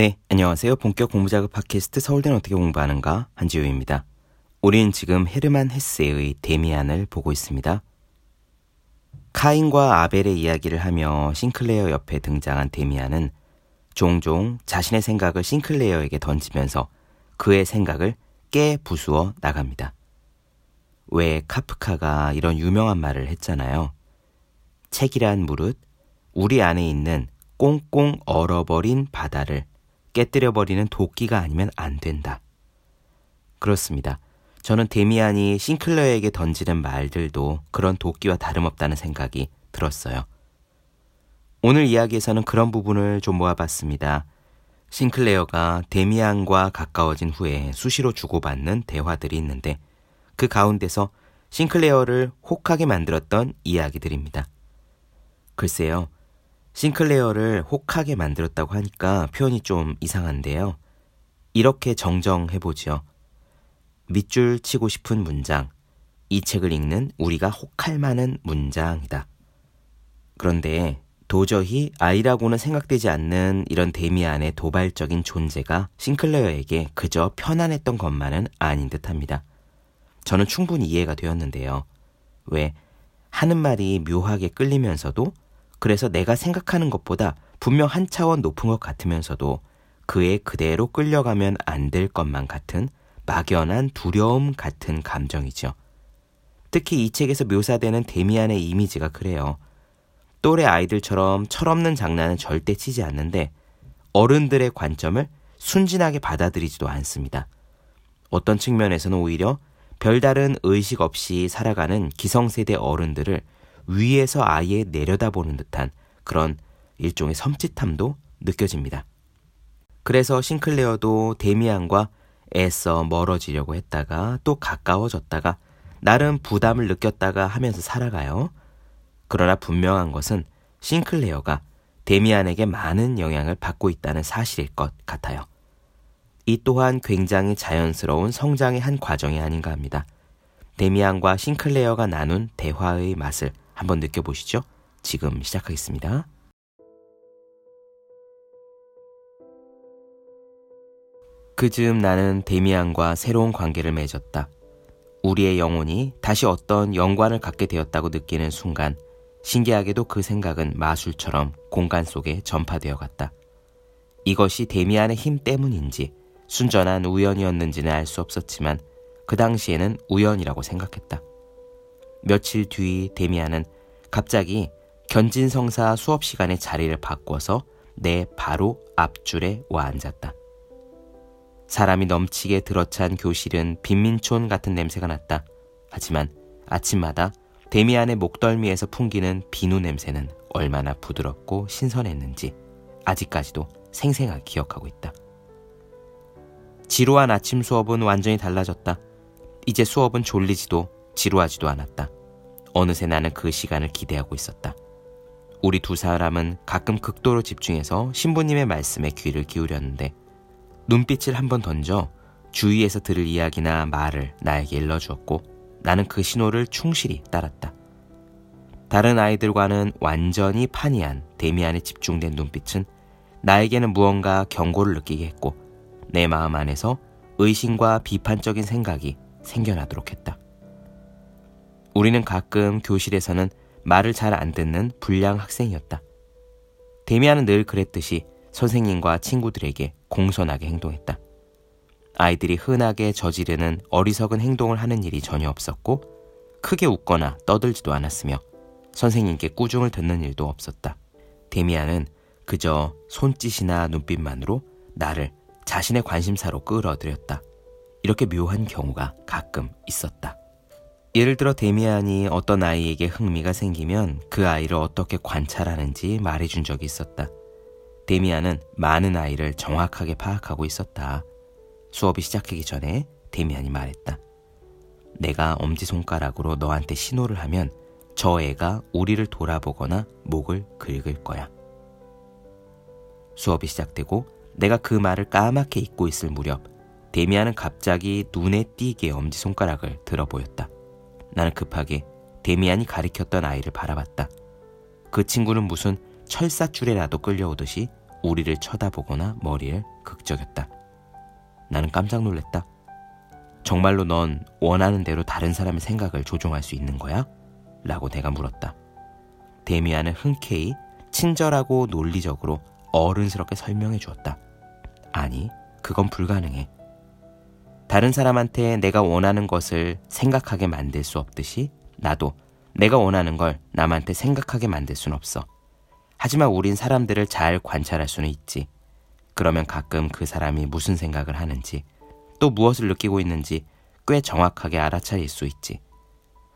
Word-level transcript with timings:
네, 0.00 0.16
안녕하세요. 0.30 0.76
본격 0.76 1.12
공부작업 1.12 1.52
팟캐스트 1.52 2.00
서울대는 2.00 2.38
어떻게 2.38 2.54
공부하는가 2.54 3.28
한지우입니다. 3.34 4.06
우린 4.62 4.92
지금 4.92 5.28
헤르만 5.28 5.70
헤스의 5.70 6.36
데미안을 6.40 7.04
보고 7.04 7.32
있습니다. 7.32 7.82
카인과 9.34 10.02
아벨의 10.02 10.40
이야기를 10.40 10.78
하며 10.78 11.34
싱클레어 11.34 11.90
옆에 11.90 12.18
등장한 12.18 12.70
데미안은 12.70 13.28
종종 13.92 14.56
자신의 14.64 15.02
생각을 15.02 15.44
싱클레어에게 15.44 16.18
던지면서 16.18 16.88
그의 17.36 17.66
생각을 17.66 18.14
깨 18.50 18.78
부수어 18.82 19.34
나갑니다. 19.42 19.92
왜 21.08 21.42
카프카가 21.46 22.32
이런 22.32 22.58
유명한 22.58 22.96
말을 22.96 23.28
했잖아요. 23.28 23.92
책이란 24.88 25.40
무릇 25.40 25.78
우리 26.32 26.62
안에 26.62 26.88
있는 26.88 27.26
꽁꽁 27.58 28.18
얼어버린 28.24 29.06
바다를 29.12 29.68
깨뜨려버리는 30.12 30.86
도끼가 30.88 31.38
아니면 31.38 31.70
안 31.76 31.98
된다. 31.98 32.40
그렇습니다. 33.58 34.18
저는 34.62 34.88
데미안이 34.88 35.58
싱클레어에게 35.58 36.30
던지는 36.30 36.82
말들도 36.82 37.60
그런 37.70 37.96
도끼와 37.96 38.36
다름없다는 38.36 38.96
생각이 38.96 39.48
들었어요. 39.72 40.24
오늘 41.62 41.84
이야기에서는 41.86 42.42
그런 42.44 42.70
부분을 42.70 43.20
좀 43.20 43.36
모아봤습니다. 43.36 44.24
싱클레어가 44.90 45.82
데미안과 45.88 46.70
가까워진 46.70 47.30
후에 47.30 47.70
수시로 47.74 48.12
주고받는 48.12 48.84
대화들이 48.86 49.36
있는데 49.36 49.78
그 50.36 50.48
가운데서 50.48 51.10
싱클레어를 51.50 52.32
혹하게 52.48 52.86
만들었던 52.86 53.52
이야기들입니다. 53.64 54.46
글쎄요. 55.54 56.08
싱클레어를 56.72 57.64
혹하게 57.70 58.14
만들었다고 58.14 58.74
하니까 58.74 59.28
표현이 59.34 59.60
좀 59.60 59.96
이상한데요. 60.00 60.76
이렇게 61.52 61.94
정정해보죠. 61.94 63.02
밑줄 64.08 64.60
치고 64.60 64.88
싶은 64.88 65.22
문장. 65.22 65.68
이 66.28 66.40
책을 66.40 66.72
읽는 66.72 67.10
우리가 67.18 67.48
혹할 67.50 67.98
만한 67.98 68.38
문장이다. 68.42 69.26
그런데 70.38 71.00
도저히 71.28 71.92
아이라고는 71.98 72.58
생각되지 72.58 73.08
않는 73.08 73.64
이런 73.68 73.92
데미안의 73.92 74.52
도발적인 74.56 75.22
존재가 75.22 75.88
싱클레어에게 75.98 76.88
그저 76.94 77.32
편안했던 77.36 77.98
것만은 77.98 78.48
아닌 78.58 78.88
듯 78.88 79.08
합니다. 79.08 79.44
저는 80.24 80.46
충분히 80.46 80.86
이해가 80.86 81.14
되었는데요. 81.14 81.84
왜 82.46 82.74
하는 83.30 83.56
말이 83.58 84.00
묘하게 84.00 84.48
끌리면서도 84.48 85.32
그래서 85.80 86.08
내가 86.08 86.36
생각하는 86.36 86.90
것보다 86.90 87.34
분명 87.58 87.88
한 87.88 88.08
차원 88.08 88.40
높은 88.42 88.68
것 88.68 88.78
같으면서도 88.78 89.60
그에 90.06 90.38
그대로 90.38 90.86
끌려가면 90.86 91.56
안 91.66 91.90
될 91.90 92.06
것만 92.06 92.46
같은 92.46 92.88
막연한 93.26 93.90
두려움 93.94 94.52
같은 94.52 95.02
감정이죠. 95.02 95.74
특히 96.70 97.04
이 97.04 97.10
책에서 97.10 97.44
묘사되는 97.44 98.04
데미안의 98.04 98.62
이미지가 98.68 99.08
그래요. 99.08 99.56
또래 100.42 100.64
아이들처럼 100.64 101.46
철없는 101.48 101.94
장난은 101.94 102.36
절대 102.36 102.74
치지 102.74 103.02
않는데 103.02 103.50
어른들의 104.12 104.70
관점을 104.74 105.28
순진하게 105.58 106.18
받아들이지도 106.20 106.88
않습니다. 106.88 107.46
어떤 108.30 108.58
측면에서는 108.58 109.16
오히려 109.18 109.58
별다른 109.98 110.56
의식 110.62 111.00
없이 111.00 111.48
살아가는 111.48 112.08
기성세대 112.10 112.74
어른들을 112.74 113.42
위에서 113.86 114.42
아예 114.44 114.84
내려다보는 114.84 115.56
듯한 115.56 115.90
그런 116.24 116.58
일종의 116.98 117.34
섬찟함도 117.34 118.14
느껴집니다. 118.40 119.04
그래서 120.02 120.40
싱클레어도 120.40 121.36
데미안과 121.38 122.08
애써 122.56 123.04
멀어지려고 123.04 123.74
했다가 123.74 124.38
또 124.44 124.56
가까워졌다가 124.56 125.56
나름 126.00 126.38
부담을 126.38 126.88
느꼈다가 126.88 127.46
하면서 127.46 127.80
살아가요. 127.80 128.50
그러나 129.28 129.54
분명한 129.54 130.12
것은 130.12 130.44
싱클레어가 130.80 131.60
데미안에게 132.04 132.66
많은 132.66 133.18
영향을 133.18 133.54
받고 133.54 133.90
있다는 133.90 134.22
사실일 134.22 134.70
것 134.74 134.92
같아요. 135.06 135.44
이 136.46 136.58
또한 136.64 137.00
굉장히 137.00 137.54
자연스러운 137.54 138.32
성장의 138.32 138.80
한 138.80 138.98
과정이 138.98 139.40
아닌가 139.40 139.70
합니다. 139.70 140.06
데미안과 140.78 141.36
싱클레어가 141.36 142.06
나눈 142.06 142.48
대화의 142.56 143.14
맛을 143.14 143.52
한번 143.80 143.98
느껴보시죠. 143.98 144.60
지금 145.02 145.42
시작하겠습니다. 145.42 146.26
그 151.56 151.70
즈음 151.70 151.96
나는 151.96 152.42
데미안과 152.44 153.14
새로운 153.14 153.52
관계를 153.52 153.92
맺었다. 153.92 154.50
우리의 155.22 155.58
영혼이 155.58 156.12
다시 156.20 156.44
어떤 156.44 156.94
연관을 156.94 157.38
갖게 157.38 157.64
되었다고 157.64 158.10
느끼는 158.10 158.50
순간 158.50 158.96
신기하게도 159.42 160.04
그 160.04 160.20
생각은 160.20 160.74
마술처럼 160.76 161.54
공간 161.70 162.04
속에 162.04 162.42
전파되어 162.42 162.96
갔다. 162.96 163.32
이것이 164.26 164.66
데미안의 164.66 165.16
힘 165.16 165.38
때문인지 165.38 166.12
순전한 166.48 167.06
우연이었는지는 167.06 167.90
알 167.90 168.04
수 168.04 168.20
없었지만 168.20 168.78
그 169.26 169.36
당시에는 169.36 169.96
우연이라고 170.10 170.60
생각했다. 170.60 171.22
며칠 172.22 172.66
뒤 172.66 173.10
데미안은 173.14 173.64
갑자기 174.10 174.70
견진성사 175.08 175.96
수업 175.96 176.24
시간에 176.24 176.56
자리를 176.56 176.96
바꿔서 176.98 177.64
내 177.94 178.26
바로 178.36 178.80
앞줄에 178.96 179.62
와 179.68 179.84
앉았다. 179.84 180.32
사람이 181.66 182.06
넘치게 182.06 182.60
들어찬 182.60 183.16
교실은 183.16 183.76
빈민촌 183.82 184.48
같은 184.48 184.74
냄새가 184.74 185.06
났다. 185.06 185.44
하지만 185.90 186.28
아침마다 186.66 187.32
데미안의 187.70 188.16
목덜미에서 188.16 188.86
풍기는 188.86 189.42
비누 189.50 189.80
냄새는 189.80 190.28
얼마나 190.52 190.94
부드럽고 190.94 191.68
신선했는지 191.68 192.54
아직까지도 193.04 193.68
생생하게 193.92 194.42
기억하고 194.44 194.86
있다. 194.86 195.12
지루한 196.88 197.30
아침 197.30 197.62
수업은 197.62 198.02
완전히 198.02 198.36
달라졌다. 198.36 198.98
이제 199.66 199.84
수업은 199.84 200.24
졸리지도 200.24 200.88
지루하지도 201.14 201.68
않았다. 201.68 202.10
어느새 202.72 203.06
나는 203.06 203.30
그 203.30 203.50
시간을 203.50 203.88
기대하고 203.88 204.34
있었다. 204.34 204.74
우리 205.62 205.80
두 205.80 205.96
사람은 205.96 206.56
가끔 206.64 206.98
극도로 206.98 207.42
집중해서 207.42 208.12
신부님의 208.14 208.66
말씀에 208.66 209.10
귀를 209.10 209.44
기울였는데 209.44 210.14
눈빛을 210.88 211.34
한번 211.34 211.60
던져 211.60 212.10
주위에서 212.52 213.00
들을 213.00 213.26
이야기나 213.26 213.86
말을 213.86 214.34
나에게 214.40 214.76
일러주었고 214.76 215.42
나는 215.82 216.06
그 216.06 216.22
신호를 216.22 216.66
충실히 216.66 217.22
따랐다. 217.30 217.74
다른 218.88 219.18
아이들과는 219.18 219.92
완전히 220.00 220.66
판이한 220.66 221.22
데미안에 221.38 221.80
집중된 221.80 222.32
눈빛은 222.32 222.84
나에게는 223.42 223.92
무언가 223.92 224.44
경고를 224.48 224.94
느끼게 224.94 225.26
했고 225.26 225.54
내 226.08 226.26
마음 226.26 226.56
안에서 226.56 226.98
의심과 227.38 228.00
비판적인 228.00 228.64
생각이 228.64 229.16
생겨나도록 229.44 230.10
했다. 230.10 230.39
우리는 231.94 232.22
가끔 232.24 232.80
교실에서는 232.80 233.50
말을 233.82 234.12
잘 234.12 234.34
안 234.34 234.52
듣는 234.52 234.92
불량 235.00 235.38
학생이었다. 235.38 236.02
데미안은 237.06 237.44
늘 237.44 237.64
그랬듯이 237.64 238.24
선생님과 238.52 239.18
친구들에게 239.18 239.94
공손하게 240.08 240.66
행동했다. 240.66 241.18
아이들이 242.16 242.56
흔하게 242.56 243.12
저지르는 243.12 243.80
어리석은 243.90 244.40
행동을 244.40 244.76
하는 244.76 245.02
일이 245.04 245.20
전혀 245.20 245.48
없었고 245.48 246.02
크게 246.62 246.86
웃거나 246.86 247.38
떠들지도 247.46 247.92
않았으며 247.92 248.38
선생님께 248.92 249.48
꾸중을 249.48 249.90
듣는 249.90 250.22
일도 250.22 250.46
없었다. 250.46 250.96
데미안은 251.50 252.06
그저 252.44 252.94
손짓이나 253.08 253.88
눈빛만으로 253.88 254.62
나를 254.94 255.32
자신의 255.64 256.02
관심사로 256.02 256.64
끌어들였다. 256.64 257.42
이렇게 258.02 258.26
묘한 258.26 258.66
경우가 258.66 259.14
가끔 259.26 259.70
있었다. 259.86 260.36
예를 261.12 261.34
들어 261.34 261.52
데미안이 261.52 262.28
어떤 262.30 262.62
아이에게 262.62 263.06
흥미가 263.06 263.52
생기면 263.52 264.20
그 264.30 264.46
아이를 264.46 264.76
어떻게 264.76 265.18
관찰하는지 265.20 266.20
말해준 266.20 266.62
적이 266.62 266.84
있었다. 266.84 267.28
데미안은 268.06 268.60
많은 268.76 269.16
아이를 269.16 269.54
정확하게 269.54 270.14
파악하고 270.14 270.64
있었다. 270.64 271.24
수업이 271.90 272.22
시작하기 272.22 272.64
전에 272.64 273.08
데미안이 273.32 273.70
말했다. 273.70 274.18
내가 275.18 275.54
엄지손가락으로 275.54 276.54
너한테 276.54 276.94
신호를 276.94 277.40
하면 277.40 277.72
저 278.14 278.40
애가 278.40 278.82
우리를 278.92 279.26
돌아보거나 279.26 280.06
목을 280.22 280.64
긁을 280.78 281.24
거야. 281.24 281.50
수업이 283.34 283.66
시작되고 283.66 284.26
내가 284.54 284.76
그 284.76 284.94
말을 284.94 285.24
까맣게 285.24 285.80
잊고 285.80 286.06
있을 286.06 286.30
무렵 286.30 286.62
데미안은 287.10 287.56
갑자기 287.56 288.24
눈에 288.32 288.62
띄게 288.76 289.10
엄지손가락을 289.10 289.98
들어 290.04 290.26
보였다. 290.26 290.68
나는 291.32 291.52
급하게 291.52 292.04
데미안이 292.42 292.86
가리켰던 292.86 293.44
아이를 293.44 293.72
바라봤다. 293.72 294.28
그 295.10 295.24
친구는 295.24 295.64
무슨 295.64 295.96
철사줄에라도 296.26 297.18
끌려오듯이 297.18 297.88
우리를 298.22 298.54
쳐다보거나 298.56 299.36
머리를 299.42 299.82
극적였다. 300.04 300.68
나는 301.70 301.90
깜짝 301.90 302.22
놀랐다. 302.22 302.66
정말로 303.62 304.04
넌 304.04 304.44
원하는 304.60 305.04
대로 305.04 305.22
다른 305.22 305.52
사람의 305.52 305.80
생각을 305.80 306.24
조종할 306.24 306.62
수 306.62 306.74
있는 306.74 306.98
거야? 306.98 307.26
라고 307.84 308.08
내가 308.08 308.30
물었다. 308.30 308.74
데미안은 309.64 310.12
흔쾌히 310.12 310.74
친절하고 311.12 311.86
논리적으로 311.90 312.60
어른스럽게 312.92 313.54
설명해 313.54 313.98
주었다. 313.98 314.38
아니, 315.12 315.48
그건 315.82 316.08
불가능해. 316.08 316.68
다른 317.90 318.12
사람한테 318.12 318.76
내가 318.76 319.02
원하는 319.02 319.48
것을 319.48 319.98
생각하게 320.08 320.68
만들 320.68 321.02
수 321.02 321.18
없듯이 321.18 321.72
나도 321.96 322.34
내가 322.72 322.98
원하는 322.98 323.36
걸 323.36 323.58
남한테 323.72 324.12
생각하게 324.12 324.68
만들 324.68 324.94
순 324.94 325.12
없어. 325.12 325.44
하지만 326.16 326.50
우린 326.50 326.76
사람들을 326.76 327.26
잘 327.26 327.58
관찰할 327.58 328.06
수는 328.06 328.28
있지. 328.28 328.68
그러면 329.34 329.66
가끔 329.66 330.08
그 330.08 330.24
사람이 330.24 330.66
무슨 330.66 330.94
생각을 330.94 331.40
하는지, 331.40 331.82
또 332.38 332.50
무엇을 332.50 332.86
느끼고 332.86 333.18
있는지 333.18 333.64
꽤 334.06 334.20
정확하게 334.20 334.78
알아차릴 334.78 335.28
수 335.28 335.44
있지. 335.44 335.80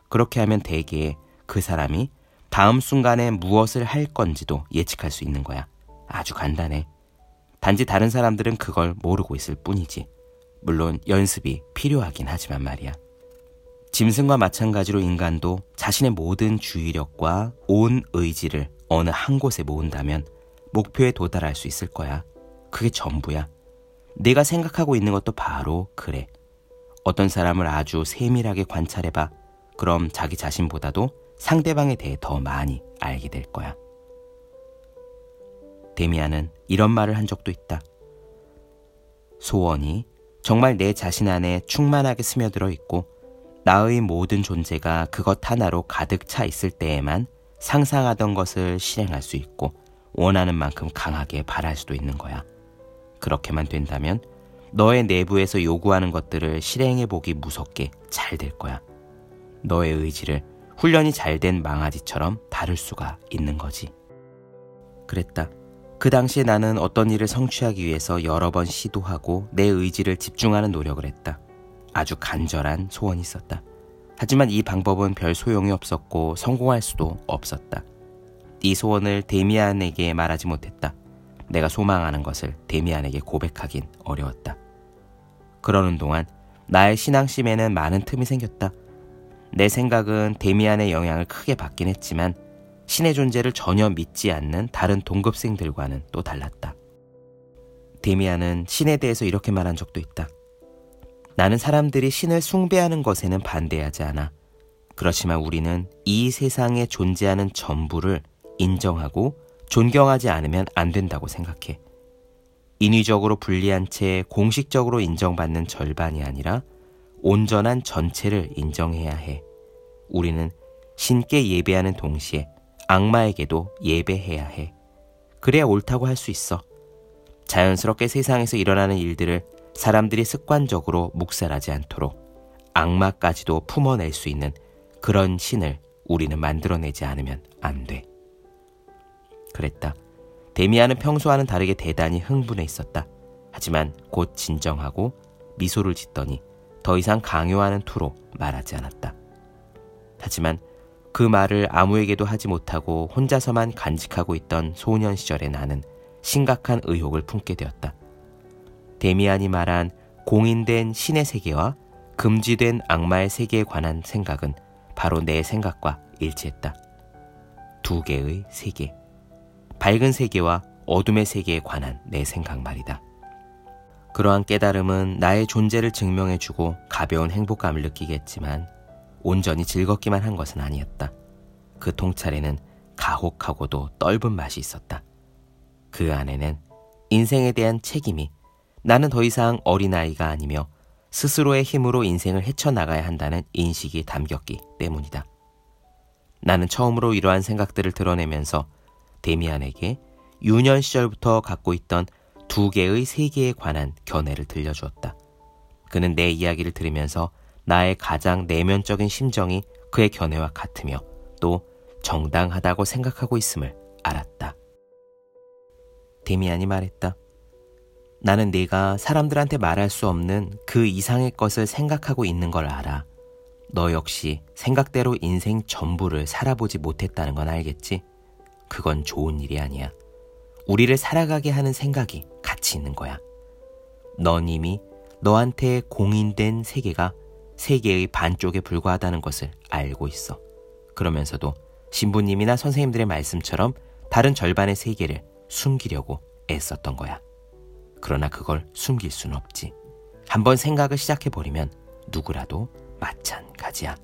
그렇게 0.08 0.38
하면 0.38 0.60
대개 0.60 1.16
그 1.46 1.60
사람이 1.60 2.10
다음 2.48 2.78
순간에 2.78 3.32
무엇을 3.32 3.82
할 3.82 4.06
건지도 4.06 4.66
예측할 4.72 5.10
수 5.10 5.24
있는 5.24 5.42
거야. 5.42 5.66
아주 6.06 6.32
간단해. 6.32 6.86
단지 7.58 7.84
다른 7.84 8.08
사람들은 8.08 8.56
그걸 8.56 8.94
모르고 9.02 9.34
있을 9.34 9.56
뿐이지. 9.56 10.13
물론 10.64 10.98
연습이 11.06 11.62
필요하긴 11.74 12.26
하지만 12.26 12.62
말이야. 12.62 12.92
짐승과 13.92 14.38
마찬가지로 14.38 14.98
인간도 14.98 15.58
자신의 15.76 16.12
모든 16.12 16.58
주의력과 16.58 17.52
온 17.68 18.02
의지를 18.12 18.68
어느 18.88 19.10
한 19.12 19.38
곳에 19.38 19.62
모은다면 19.62 20.26
목표에 20.72 21.12
도달할 21.12 21.54
수 21.54 21.68
있을 21.68 21.86
거야. 21.86 22.24
그게 22.70 22.90
전부야. 22.90 23.48
내가 24.16 24.42
생각하고 24.42 24.96
있는 24.96 25.12
것도 25.12 25.32
바로 25.32 25.88
그래. 25.94 26.26
어떤 27.04 27.28
사람을 27.28 27.66
아주 27.66 28.02
세밀하게 28.04 28.64
관찰해봐. 28.64 29.30
그럼 29.76 30.08
자기 30.10 30.36
자신보다도 30.36 31.10
상대방에 31.36 31.94
대해 31.94 32.16
더 32.20 32.40
많이 32.40 32.82
알게 33.00 33.28
될 33.28 33.42
거야. 33.44 33.76
데미안은 35.94 36.50
이런 36.68 36.90
말을 36.90 37.16
한 37.16 37.26
적도 37.26 37.50
있다. 37.50 37.80
소원이 39.38 40.06
정말 40.44 40.76
내 40.76 40.92
자신 40.92 41.26
안에 41.26 41.62
충만하게 41.66 42.22
스며들어 42.22 42.68
있고 42.68 43.06
나의 43.64 44.02
모든 44.02 44.42
존재가 44.42 45.06
그것 45.06 45.38
하나로 45.50 45.84
가득 45.84 46.28
차 46.28 46.44
있을 46.44 46.70
때에만 46.70 47.26
상상하던 47.60 48.34
것을 48.34 48.78
실행할 48.78 49.22
수 49.22 49.36
있고 49.36 49.72
원하는 50.12 50.54
만큼 50.54 50.90
강하게 50.92 51.44
바랄 51.44 51.76
수도 51.76 51.94
있는 51.94 52.18
거야. 52.18 52.44
그렇게만 53.20 53.68
된다면 53.68 54.20
너의 54.70 55.04
내부에서 55.04 55.62
요구하는 55.62 56.10
것들을 56.10 56.60
실행해 56.60 57.06
보기 57.06 57.32
무섭게 57.32 57.90
잘 58.10 58.36
될 58.36 58.50
거야. 58.50 58.82
너의 59.62 59.94
의지를 59.94 60.42
훈련이 60.76 61.12
잘 61.12 61.38
된 61.38 61.62
망아지처럼 61.62 62.38
다룰 62.50 62.76
수가 62.76 63.16
있는 63.30 63.56
거지. 63.56 63.88
그랬다. 65.06 65.48
그 66.04 66.10
당시에 66.10 66.42
나는 66.42 66.76
어떤 66.76 67.10
일을 67.10 67.26
성취하기 67.26 67.82
위해서 67.82 68.24
여러 68.24 68.50
번 68.50 68.66
시도하고 68.66 69.48
내 69.52 69.62
의지를 69.62 70.18
집중하는 70.18 70.70
노력을 70.70 71.02
했다. 71.02 71.38
아주 71.94 72.14
간절한 72.20 72.88
소원이 72.90 73.22
있었다. 73.22 73.62
하지만 74.18 74.50
이 74.50 74.62
방법은 74.62 75.14
별 75.14 75.34
소용이 75.34 75.70
없었고 75.70 76.36
성공할 76.36 76.82
수도 76.82 77.16
없었다. 77.26 77.82
이 78.60 78.74
소원을 78.74 79.22
데미안에게 79.22 80.12
말하지 80.12 80.46
못했다. 80.46 80.92
내가 81.48 81.70
소망하는 81.70 82.22
것을 82.22 82.54
데미안에게 82.68 83.20
고백하긴 83.20 83.84
어려웠다. 84.04 84.58
그러는 85.62 85.96
동안 85.96 86.26
나의 86.66 86.98
신앙심에는 86.98 87.72
많은 87.72 88.02
틈이 88.02 88.26
생겼다. 88.26 88.72
내 89.54 89.70
생각은 89.70 90.34
데미안의 90.38 90.92
영향을 90.92 91.24
크게 91.24 91.54
받긴 91.54 91.88
했지만 91.88 92.34
신의 92.86 93.14
존재를 93.14 93.52
전혀 93.52 93.88
믿지 93.90 94.30
않는 94.30 94.68
다른 94.72 95.00
동급생들과는 95.02 96.04
또 96.12 96.22
달랐다. 96.22 96.74
데미안은 98.02 98.66
신에 98.68 98.96
대해서 98.98 99.24
이렇게 99.24 99.50
말한 99.50 99.76
적도 99.76 100.00
있다. 100.00 100.28
나는 101.36 101.58
사람들이 101.58 102.10
신을 102.10 102.40
숭배하는 102.40 103.02
것에는 103.02 103.40
반대하지 103.40 104.02
않아. 104.02 104.30
그렇지만 104.94 105.40
우리는 105.40 105.88
이 106.04 106.30
세상에 106.30 106.86
존재하는 106.86 107.52
전부를 107.52 108.20
인정하고 108.58 109.36
존경하지 109.68 110.28
않으면 110.28 110.66
안 110.74 110.92
된다고 110.92 111.26
생각해. 111.26 111.80
인위적으로 112.78 113.36
분리한 113.36 113.88
채 113.88 114.22
공식적으로 114.28 115.00
인정받는 115.00 115.66
절반이 115.66 116.22
아니라 116.22 116.62
온전한 117.22 117.82
전체를 117.82 118.50
인정해야 118.56 119.14
해. 119.14 119.42
우리는 120.08 120.50
신께 120.96 121.48
예배하는 121.48 121.94
동시에 121.94 122.46
악마에게도 122.88 123.74
예배해야 123.82 124.46
해. 124.46 124.74
그래야 125.40 125.64
옳다고 125.64 126.06
할 126.06 126.16
수 126.16 126.30
있어. 126.30 126.62
자연스럽게 127.46 128.08
세상에서 128.08 128.56
일어나는 128.56 128.96
일들을 128.96 129.44
사람들이 129.74 130.24
습관적으로 130.24 131.10
묵살하지 131.14 131.72
않도록 131.72 132.16
악마까지도 132.74 133.60
품어낼 133.66 134.12
수 134.12 134.28
있는 134.28 134.52
그런 135.00 135.36
신을 135.38 135.78
우리는 136.06 136.38
만들어내지 136.38 137.04
않으면 137.04 137.42
안 137.60 137.84
돼. 137.84 138.02
그랬다. 139.52 139.94
데미안은 140.54 140.96
평소와는 140.96 141.46
다르게 141.46 141.74
대단히 141.74 142.20
흥분해 142.20 142.62
있었다. 142.62 143.06
하지만 143.52 143.94
곧 144.10 144.36
진정하고 144.36 145.12
미소를 145.58 145.94
짓더니 145.94 146.40
더 146.82 146.98
이상 146.98 147.20
강요하는 147.20 147.80
투로 147.82 148.14
말하지 148.38 148.76
않았다. 148.76 149.14
하지만 150.20 150.58
그 151.14 151.22
말을 151.22 151.68
아무에게도 151.70 152.24
하지 152.24 152.48
못하고 152.48 153.08
혼자서만 153.14 153.74
간직하고 153.74 154.34
있던 154.34 154.72
소년 154.74 155.14
시절의 155.14 155.48
나는 155.48 155.80
심각한 156.22 156.80
의혹을 156.82 157.22
품게 157.22 157.54
되었다. 157.54 157.94
데미안이 158.98 159.48
말한 159.48 159.92
공인된 160.26 160.92
신의 160.92 161.24
세계와 161.24 161.76
금지된 162.16 162.80
악마의 162.88 163.28
세계에 163.28 163.62
관한 163.62 164.02
생각은 164.04 164.54
바로 164.96 165.20
내 165.20 165.44
생각과 165.44 166.00
일치했다. 166.18 166.74
두 167.84 168.02
개의 168.02 168.44
세계. 168.50 168.92
밝은 169.78 170.10
세계와 170.10 170.62
어둠의 170.84 171.26
세계에 171.26 171.60
관한 171.60 172.00
내 172.08 172.24
생각 172.24 172.60
말이다. 172.60 173.00
그러한 174.14 174.42
깨달음은 174.42 175.18
나의 175.20 175.46
존재를 175.46 175.92
증명해주고 175.92 176.74
가벼운 176.88 177.30
행복감을 177.30 177.82
느끼겠지만 177.82 178.73
온전히 179.24 179.64
즐겁기만 179.64 180.22
한 180.22 180.36
것은 180.36 180.60
아니었다. 180.60 181.12
그 181.80 181.94
통찰에는 181.96 182.58
가혹하고도 182.94 183.90
떫은 183.98 184.32
맛이 184.32 184.60
있었다. 184.60 185.02
그 185.90 186.14
안에는 186.14 186.58
인생에 187.10 187.52
대한 187.52 187.80
책임이 187.82 188.30
나는 188.82 189.08
더 189.08 189.22
이상 189.22 189.58
어린아이가 189.64 190.28
아니며 190.28 190.68
스스로의 191.10 191.62
힘으로 191.62 192.04
인생을 192.04 192.42
헤쳐나가야 192.44 193.04
한다는 193.04 193.42
인식이 193.52 194.04
담겼기 194.04 194.60
때문이다. 194.78 195.24
나는 196.42 196.68
처음으로 196.68 197.14
이러한 197.14 197.40
생각들을 197.40 197.92
드러내면서 197.92 198.66
데미안에게 199.22 199.98
유년 200.42 200.82
시절부터 200.82 201.40
갖고 201.40 201.72
있던 201.72 202.06
두 202.48 202.68
개의 202.68 203.06
세계에 203.06 203.52
관한 203.52 203.94
견해를 204.04 204.44
들려주었다. 204.44 205.16
그는 205.88 206.14
내 206.14 206.30
이야기를 206.30 206.72
들으면서 206.72 207.30
나의 207.64 207.96
가장 207.96 208.46
내면적인 208.46 209.08
심정이 209.08 209.62
그의 209.90 210.08
견해와 210.08 210.50
같으며 210.52 210.98
또 211.40 211.62
정당하다고 212.02 212.84
생각하고 212.84 213.36
있음을 213.36 213.74
알았다. 214.02 214.56
데미안이 216.24 216.66
말했다. 216.66 217.16
나는 218.20 218.50
네가 218.50 218.96
사람들한테 218.96 219.58
말할 219.58 219.90
수 219.90 220.08
없는 220.08 220.52
그 220.66 220.86
이상의 220.86 221.32
것을 221.32 221.66
생각하고 221.66 222.24
있는 222.24 222.50
걸 222.50 222.66
알아. 222.66 223.04
너 223.70 223.92
역시 223.92 224.40
생각대로 224.54 225.16
인생 225.20 225.62
전부를 225.66 226.26
살아보지 226.26 226.78
못했다는 226.78 227.34
건 227.34 227.48
알겠지? 227.48 228.02
그건 228.68 229.04
좋은 229.04 229.40
일이 229.40 229.58
아니야. 229.58 229.90
우리를 230.66 230.96
살아가게 230.96 231.50
하는 231.50 231.72
생각이 231.72 232.26
같이 232.42 232.76
있는 232.76 232.94
거야. 232.94 233.18
넌 234.18 234.48
이미 234.48 234.80
너한테 235.20 235.82
공인된 235.88 236.62
세계가 236.62 237.12
세계의 237.56 238.08
반쪽에 238.08 238.60
불과하다는 238.60 239.20
것을 239.20 239.50
알고 239.70 240.08
있어. 240.08 240.38
그러면서도 240.94 241.54
신부님이나 241.90 242.56
선생님들의 242.56 243.06
말씀처럼 243.06 243.74
다른 244.10 244.34
절반의 244.34 244.76
세계를 244.76 245.22
숨기려고 245.48 246.20
애썼던 246.50 246.96
거야. 246.96 247.20
그러나 248.00 248.28
그걸 248.28 248.66
숨길 248.74 249.10
수는 249.10 249.36
없지. 249.36 249.72
한번 250.28 250.56
생각을 250.56 250.98
시작해버리면 250.98 251.72
누구라도 252.08 252.68
마찬가지야. 253.00 253.96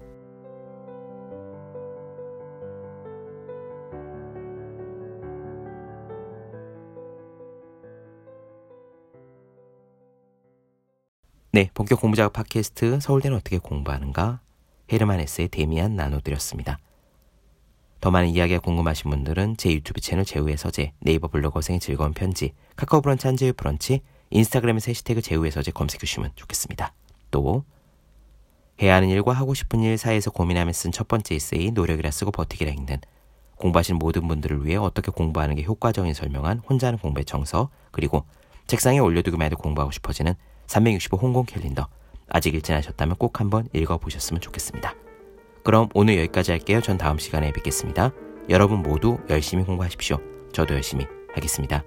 네, 11.52 11.68
본격 11.74 12.00
공부작업 12.00 12.32
팟캐스트 12.32 13.00
서울대는 13.00 13.36
어떻게 13.36 13.58
공부하는가? 13.58 14.40
헤르만 14.92 15.18
헤스의 15.18 15.48
데미안 15.48 15.96
나눠드렸습니다. 15.96 16.78
더 18.00 18.12
많은 18.12 18.28
이야기가 18.28 18.60
궁금하신 18.60 19.10
분들은 19.10 19.56
제 19.56 19.72
유튜브 19.72 20.00
채널 20.00 20.24
제우의 20.24 20.56
서재, 20.56 20.92
네이버 21.00 21.26
블로그 21.26 21.60
생의 21.60 21.80
즐거운 21.80 22.12
편지, 22.14 22.52
카카오 22.76 23.00
브런치 23.00 23.26
한재우 23.26 23.52
브런치, 23.54 24.00
인스타그램에서 24.30 24.92
해시태그 24.92 25.22
제우의 25.22 25.50
서재 25.50 25.72
검색해 25.72 25.98
주시면 25.98 26.30
좋겠습니다. 26.36 26.94
또 27.32 27.64
해야 28.80 28.94
하는 28.94 29.08
일과 29.08 29.32
하고 29.32 29.52
싶은 29.52 29.80
일 29.80 29.98
사이에서 29.98 30.30
고민하며 30.30 30.72
쓴 30.72 30.92
첫 30.92 31.08
번째 31.08 31.34
에세이 31.34 31.72
노력이라 31.72 32.12
쓰고 32.12 32.30
버티기라 32.30 32.70
읽는 32.70 33.00
공부하시는 33.56 33.98
모든 33.98 34.28
분들을 34.28 34.64
위해 34.64 34.76
어떻게 34.76 35.10
공부하는 35.10 35.56
게 35.56 35.64
효과적인 35.64 36.14
설명한 36.14 36.60
혼자 36.60 36.86
하는 36.86 36.98
공부의 37.00 37.24
정서 37.24 37.70
그리고 37.90 38.24
책상에 38.68 39.00
올려두기만 39.00 39.46
해도 39.46 39.56
공부하고 39.56 39.90
싶어지는 39.90 40.34
365 40.70 41.16
홍콩 41.16 41.44
캘린더. 41.46 41.88
아직 42.28 42.54
읽지 42.54 42.72
않으셨다면 42.72 43.16
꼭 43.16 43.40
한번 43.40 43.68
읽어보셨으면 43.72 44.40
좋겠습니다. 44.40 44.94
그럼 45.64 45.88
오늘 45.94 46.16
여기까지 46.18 46.52
할게요. 46.52 46.80
전 46.80 46.96
다음 46.96 47.18
시간에 47.18 47.50
뵙겠습니다. 47.52 48.12
여러분 48.48 48.80
모두 48.82 49.18
열심히 49.28 49.64
공부하십시오. 49.64 50.18
저도 50.52 50.74
열심히 50.74 51.06
하겠습니다. 51.34 51.82